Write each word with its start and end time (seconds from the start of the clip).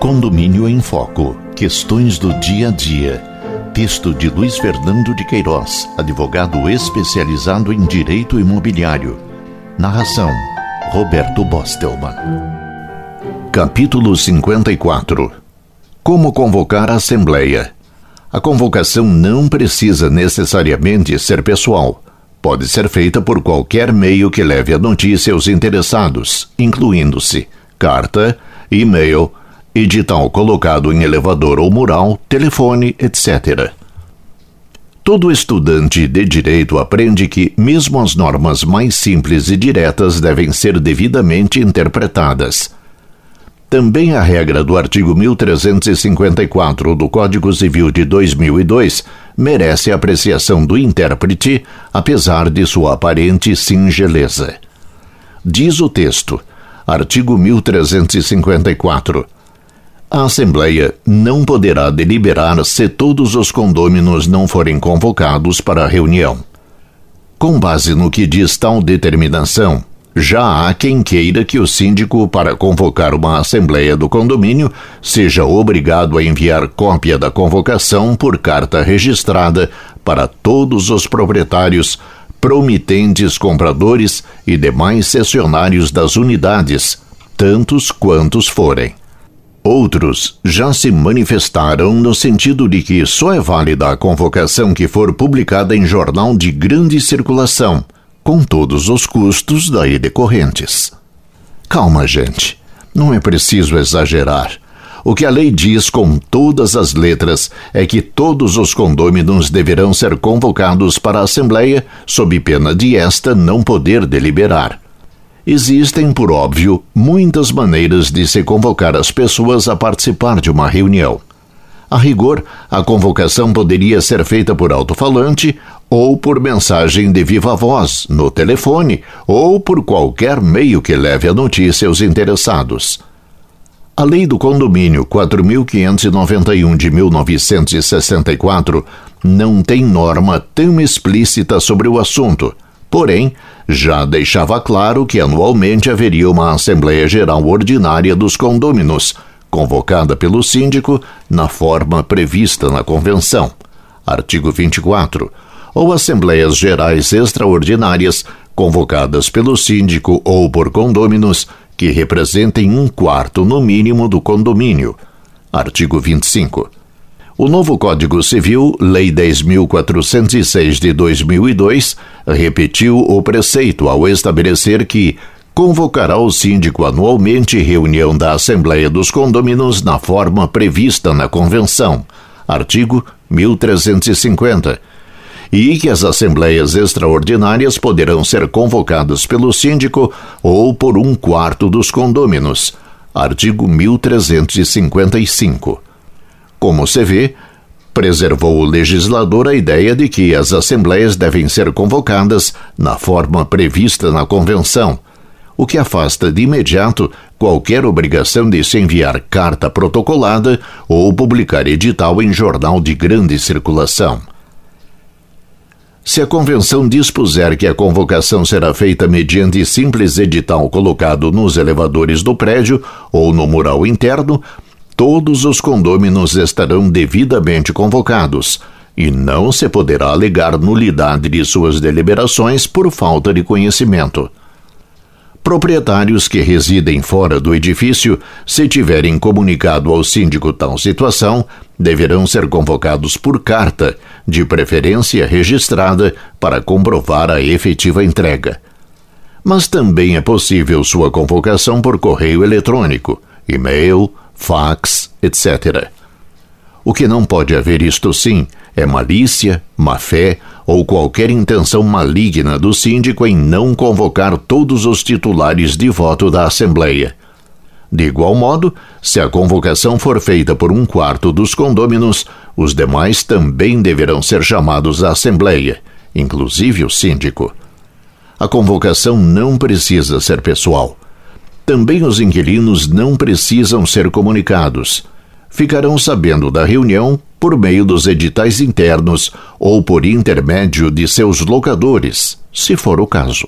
Condomínio 0.00 0.68
em 0.68 0.80
Foco. 0.80 1.36
Questões 1.54 2.18
do 2.18 2.34
dia 2.40 2.68
a 2.68 2.70
dia. 2.72 3.22
Texto 3.72 4.12
de 4.12 4.28
Luiz 4.28 4.58
Fernando 4.58 5.14
de 5.14 5.24
Queiroz, 5.24 5.88
advogado 5.96 6.68
especializado 6.68 7.72
em 7.72 7.86
direito 7.86 8.40
imobiliário. 8.40 9.16
Narração: 9.78 10.28
Roberto 10.90 11.44
Bostelman. 11.44 12.14
Capítulo 13.52 14.16
54. 14.16 15.30
Como 16.02 16.32
convocar 16.32 16.90
a 16.90 16.94
assembleia? 16.94 17.72
A 18.32 18.40
convocação 18.40 19.04
não 19.04 19.48
precisa 19.48 20.10
necessariamente 20.10 21.16
ser 21.18 21.42
pessoal. 21.42 22.02
Pode 22.40 22.66
ser 22.66 22.88
feita 22.88 23.22
por 23.22 23.40
qualquer 23.40 23.92
meio 23.92 24.28
que 24.30 24.42
leve 24.42 24.74
a 24.74 24.78
notícia 24.78 25.32
aos 25.32 25.46
interessados, 25.46 26.50
incluindo-se 26.58 27.46
carta, 27.82 28.38
e-mail, 28.70 29.32
edital 29.74 30.30
colocado 30.30 30.92
em 30.92 31.02
elevador 31.02 31.58
ou 31.58 31.68
mural, 31.68 32.16
telefone, 32.28 32.94
etc. 32.96 33.72
Todo 35.02 35.32
estudante 35.32 36.06
de 36.06 36.24
direito 36.24 36.78
aprende 36.78 37.26
que, 37.26 37.52
mesmo 37.56 38.00
as 38.00 38.14
normas 38.14 38.62
mais 38.62 38.94
simples 38.94 39.48
e 39.48 39.56
diretas 39.56 40.20
devem 40.20 40.52
ser 40.52 40.78
devidamente 40.78 41.58
interpretadas. 41.58 42.72
Também 43.68 44.14
a 44.14 44.22
regra 44.22 44.62
do 44.62 44.76
artigo 44.78 45.16
1354 45.16 46.94
do 46.94 47.08
Código 47.08 47.52
Civil 47.52 47.90
de 47.90 48.04
2002 48.04 49.02
merece 49.36 49.90
a 49.90 49.96
apreciação 49.96 50.64
do 50.64 50.78
intérprete, 50.78 51.64
apesar 51.92 52.48
de 52.48 52.64
sua 52.64 52.94
aparente 52.94 53.56
singeleza. 53.56 54.54
Diz 55.44 55.80
o 55.80 55.88
texto, 55.88 56.40
artigo 56.86 57.36
1354 57.38 59.26
a 60.14 60.24
Assembleia 60.24 60.94
não 61.06 61.42
poderá 61.42 61.88
deliberar 61.88 62.62
se 62.66 62.86
todos 62.86 63.34
os 63.34 63.50
condôminos 63.50 64.26
não 64.26 64.46
forem 64.46 64.78
convocados 64.78 65.58
para 65.58 65.84
a 65.84 65.88
reunião. 65.88 66.44
Com 67.38 67.58
base 67.58 67.94
no 67.94 68.10
que 68.10 68.26
diz 68.26 68.58
tal 68.58 68.82
determinação, 68.82 69.82
já 70.14 70.68
há 70.68 70.74
quem 70.74 71.02
queira 71.02 71.46
que 71.46 71.58
o 71.58 71.66
síndico, 71.66 72.28
para 72.28 72.54
convocar 72.54 73.14
uma 73.14 73.40
assembleia 73.40 73.96
do 73.96 74.06
condomínio, 74.06 74.70
seja 75.00 75.46
obrigado 75.46 76.18
a 76.18 76.22
enviar 76.22 76.68
cópia 76.68 77.18
da 77.18 77.30
convocação 77.30 78.14
por 78.14 78.36
carta 78.36 78.82
registrada 78.82 79.70
para 80.04 80.26
todos 80.28 80.90
os 80.90 81.06
proprietários, 81.06 81.98
promitentes 82.42 83.38
compradores 83.38 84.24
e 84.44 84.56
demais 84.56 85.06
cessionários 85.06 85.92
das 85.92 86.16
unidades, 86.16 87.00
tantos 87.36 87.92
quantos 87.92 88.48
forem. 88.48 88.96
Outros 89.62 90.40
já 90.44 90.72
se 90.72 90.90
manifestaram 90.90 91.94
no 91.94 92.12
sentido 92.12 92.68
de 92.68 92.82
que 92.82 93.06
só 93.06 93.32
é 93.32 93.38
válida 93.38 93.88
a 93.90 93.96
convocação 93.96 94.74
que 94.74 94.88
for 94.88 95.14
publicada 95.14 95.76
em 95.76 95.86
jornal 95.86 96.36
de 96.36 96.50
grande 96.50 97.00
circulação, 97.00 97.84
com 98.24 98.42
todos 98.42 98.88
os 98.88 99.06
custos 99.06 99.70
daí 99.70 99.96
decorrentes. 99.96 100.90
Calma, 101.68 102.08
gente. 102.08 102.60
Não 102.92 103.14
é 103.14 103.20
preciso 103.20 103.78
exagerar. 103.78 104.58
O 105.04 105.14
que 105.14 105.26
a 105.26 105.30
lei 105.30 105.50
diz 105.50 105.90
com 105.90 106.16
todas 106.16 106.76
as 106.76 106.94
letras 106.94 107.50
é 107.74 107.84
que 107.86 108.00
todos 108.00 108.56
os 108.56 108.72
condôminos 108.72 109.50
deverão 109.50 109.92
ser 109.92 110.16
convocados 110.16 110.96
para 110.98 111.18
a 111.18 111.24
Assembleia, 111.24 111.84
sob 112.06 112.38
pena 112.38 112.74
de 112.74 112.96
esta 112.96 113.34
não 113.34 113.62
poder 113.62 114.06
deliberar. 114.06 114.80
Existem, 115.44 116.12
por 116.12 116.30
óbvio, 116.30 116.84
muitas 116.94 117.50
maneiras 117.50 118.12
de 118.12 118.28
se 118.28 118.44
convocar 118.44 118.94
as 118.94 119.10
pessoas 119.10 119.66
a 119.66 119.74
participar 119.74 120.40
de 120.40 120.50
uma 120.50 120.68
reunião. 120.68 121.20
A 121.90 121.98
rigor, 121.98 122.44
a 122.70 122.82
convocação 122.82 123.52
poderia 123.52 124.00
ser 124.00 124.24
feita 124.24 124.54
por 124.54 124.72
alto-falante 124.72 125.58
ou 125.90 126.16
por 126.16 126.40
mensagem 126.40 127.12
de 127.12 127.22
viva 127.24 127.56
voz, 127.56 128.06
no 128.08 128.30
telefone 128.30 129.02
ou 129.26 129.58
por 129.60 129.84
qualquer 129.84 130.40
meio 130.40 130.80
que 130.80 130.94
leve 130.94 131.28
a 131.28 131.34
notícia 131.34 131.88
aos 131.88 132.00
interessados. 132.00 133.00
A 133.96 134.04
Lei 134.04 134.26
do 134.26 134.38
Condomínio 134.38 135.04
4591 135.04 136.76
de 136.76 136.90
1964 136.90 138.84
não 139.22 139.62
tem 139.62 139.84
norma 139.84 140.44
tão 140.54 140.80
explícita 140.80 141.60
sobre 141.60 141.88
o 141.88 141.98
assunto 141.98 142.54
Porém, 142.92 143.32
já 143.66 144.04
deixava 144.04 144.60
claro 144.60 145.06
que 145.06 145.18
anualmente 145.18 145.90
haveria 145.90 146.28
uma 146.28 146.52
Assembleia 146.52 147.08
Geral 147.08 147.42
Ordinária 147.42 148.14
dos 148.14 148.36
Condôminos, 148.36 149.14
convocada 149.50 150.14
pelo 150.14 150.42
síndico 150.42 151.00
na 151.28 151.48
forma 151.48 152.02
prevista 152.02 152.68
na 152.68 152.84
Convenção. 152.84 153.50
Artigo 154.06 154.52
24. 154.52 155.32
Ou 155.74 155.90
Assembleias 155.90 156.54
Gerais 156.58 157.14
Extraordinárias, 157.14 158.26
convocadas 158.54 159.30
pelo 159.30 159.56
síndico 159.56 160.20
ou 160.22 160.50
por 160.50 160.70
condôminos, 160.70 161.48
que 161.76 161.90
representem 161.90 162.78
um 162.78 162.88
quarto 162.88 163.44
no 163.44 163.60
mínimo 163.60 164.08
do 164.08 164.20
condomínio. 164.20 164.96
Artigo 165.52 166.00
25. 166.00 166.70
O 167.36 167.48
novo 167.48 167.78
Código 167.78 168.22
Civil, 168.22 168.76
Lei 168.78 169.10
10.406 169.10 170.78
de 170.78 170.92
2002, 170.92 171.96
repetiu 172.26 172.98
o 172.98 173.22
preceito 173.22 173.88
ao 173.88 174.06
estabelecer 174.06 174.86
que 174.86 175.16
convocará 175.54 176.16
o 176.16 176.30
síndico 176.30 176.84
anualmente 176.84 177.58
reunião 177.58 178.16
da 178.16 178.32
Assembleia 178.32 178.88
dos 178.88 179.10
Condôminos 179.10 179.82
na 179.82 179.98
forma 179.98 180.46
prevista 180.46 181.12
na 181.12 181.28
Convenção, 181.28 182.06
artigo 182.46 183.04
1350, 183.28 184.80
e 185.52 185.78
que 185.78 185.88
as 185.90 186.02
assembleias 186.02 186.74
extraordinárias 186.74 187.76
poderão 187.76 188.24
ser 188.24 188.48
convocadas 188.48 189.26
pelo 189.26 189.52
síndico 189.52 190.10
ou 190.42 190.72
por 190.72 190.96
um 190.96 191.14
quarto 191.14 191.68
dos 191.68 191.90
condôminos, 191.90 192.72
artigo 193.14 193.68
1355. 193.68 195.82
Como 196.58 196.86
se 196.86 197.04
vê, 197.04 197.34
preservou 197.92 198.60
o 198.60 198.64
legislador 198.64 199.46
a 199.46 199.54
ideia 199.54 199.94
de 199.94 200.08
que 200.08 200.34
as 200.34 200.54
assembleias 200.54 201.16
devem 201.16 201.50
ser 201.50 201.70
convocadas 201.72 202.54
na 202.78 202.96
forma 202.96 203.44
prevista 203.44 204.10
na 204.10 204.24
Convenção, 204.24 204.98
o 205.54 205.66
que 205.66 205.76
afasta 205.76 206.32
de 206.32 206.40
imediato 206.42 207.12
qualquer 207.38 207.84
obrigação 207.84 208.48
de 208.48 208.64
se 208.64 208.78
enviar 208.78 209.20
carta 209.28 209.68
protocolada 209.68 210.58
ou 210.88 211.12
publicar 211.12 211.66
edital 211.66 212.22
em 212.22 212.32
jornal 212.32 212.80
de 212.80 212.94
grande 212.94 213.38
circulação. 213.38 214.31
Se 216.04 216.20
a 216.20 216.26
convenção 216.26 216.88
dispuser 216.88 217.56
que 217.56 217.66
a 217.66 217.74
convocação 217.74 218.44
será 218.44 218.74
feita 218.74 219.06
mediante 219.06 219.64
simples 219.64 220.18
edital 220.18 220.68
colocado 220.68 221.30
nos 221.30 221.56
elevadores 221.56 222.24
do 222.24 222.34
prédio 222.34 222.82
ou 223.12 223.32
no 223.32 223.46
mural 223.46 223.86
interno, 223.86 224.42
todos 224.96 225.44
os 225.44 225.60
condôminos 225.60 226.34
estarão 226.34 226.90
devidamente 226.90 227.72
convocados 227.72 228.60
e 228.96 229.12
não 229.12 229.52
se 229.52 229.68
poderá 229.68 230.08
alegar 230.08 230.58
nulidade 230.58 231.28
de 231.28 231.44
suas 231.44 231.80
deliberações 231.80 232.66
por 232.66 232.90
falta 232.90 233.32
de 233.32 233.44
conhecimento. 233.44 234.28
Proprietários 235.42 236.28
que 236.28 236.40
residem 236.40 237.02
fora 237.02 237.40
do 237.40 237.52
edifício, 237.54 238.18
se 238.46 238.68
tiverem 238.68 239.18
comunicado 239.18 239.92
ao 239.92 240.04
síndico 240.04 240.52
tal 240.52 240.78
situação, 240.78 241.44
deverão 241.76 242.26
ser 242.26 242.48
convocados 242.48 243.16
por 243.16 243.40
carta, 243.40 243.96
de 244.26 244.44
preferência 244.44 245.26
registrada, 245.26 246.14
para 246.38 246.62
comprovar 246.62 247.28
a 247.28 247.40
efetiva 247.40 248.04
entrega. 248.04 248.60
Mas 249.42 249.66
também 249.66 250.16
é 250.16 250.20
possível 250.20 250.84
sua 250.84 251.10
convocação 251.10 251.82
por 251.82 251.98
correio 251.98 252.44
eletrônico, 252.44 253.20
e-mail, 253.48 254.12
fax, 254.34 255.10
etc. 255.20 255.90
O 256.84 256.92
que 256.92 257.06
não 257.06 257.24
pode 257.24 257.54
haver 257.54 257.80
isto 257.80 258.12
sim 258.12 258.46
é 258.74 258.84
malícia, 258.84 259.62
má-fé 259.76 260.38
ou 260.66 260.84
qualquer 260.84 261.30
intenção 261.30 261.82
maligna 261.82 262.58
do 262.58 262.72
síndico 262.72 263.26
em 263.26 263.36
não 263.36 263.74
convocar 263.74 264.36
todos 264.36 264.86
os 264.86 265.02
titulares 265.02 265.76
de 265.76 265.88
voto 265.88 266.30
da 266.30 266.44
Assembleia. 266.44 267.14
De 267.90 268.04
igual 268.04 268.34
modo, 268.34 268.74
se 269.02 269.20
a 269.20 269.28
convocação 269.28 269.98
for 269.98 270.18
feita 270.20 270.56
por 270.56 270.72
um 270.72 270.86
quarto 270.86 271.30
dos 271.30 271.54
condôminos, 271.54 272.24
os 272.56 272.74
demais 272.74 273.22
também 273.22 273.82
deverão 273.82 274.22
ser 274.22 274.42
chamados 274.42 275.04
à 275.04 275.10
Assembleia, 275.10 275.78
inclusive 276.14 276.84
o 276.84 276.90
síndico. 276.90 277.54
A 278.40 278.48
convocação 278.48 279.16
não 279.16 279.58
precisa 279.58 280.20
ser 280.20 280.40
pessoal. 280.40 280.96
Também 281.66 282.02
os 282.02 282.18
inquilinos 282.18 282.88
não 282.88 283.14
precisam 283.14 283.84
ser 283.86 284.10
comunicados. 284.10 285.04
Ficarão 285.54 285.98
sabendo 285.98 286.50
da 286.50 286.64
reunião 286.64 287.20
por 287.38 287.58
meio 287.58 287.84
dos 287.84 288.06
editais 288.06 288.58
internos 288.58 289.30
ou 289.60 289.82
por 289.82 290.06
intermédio 290.06 290.90
de 290.90 291.06
seus 291.06 291.40
locadores, 291.40 292.38
se 292.50 292.74
for 292.74 292.98
o 292.98 293.06
caso. 293.06 293.46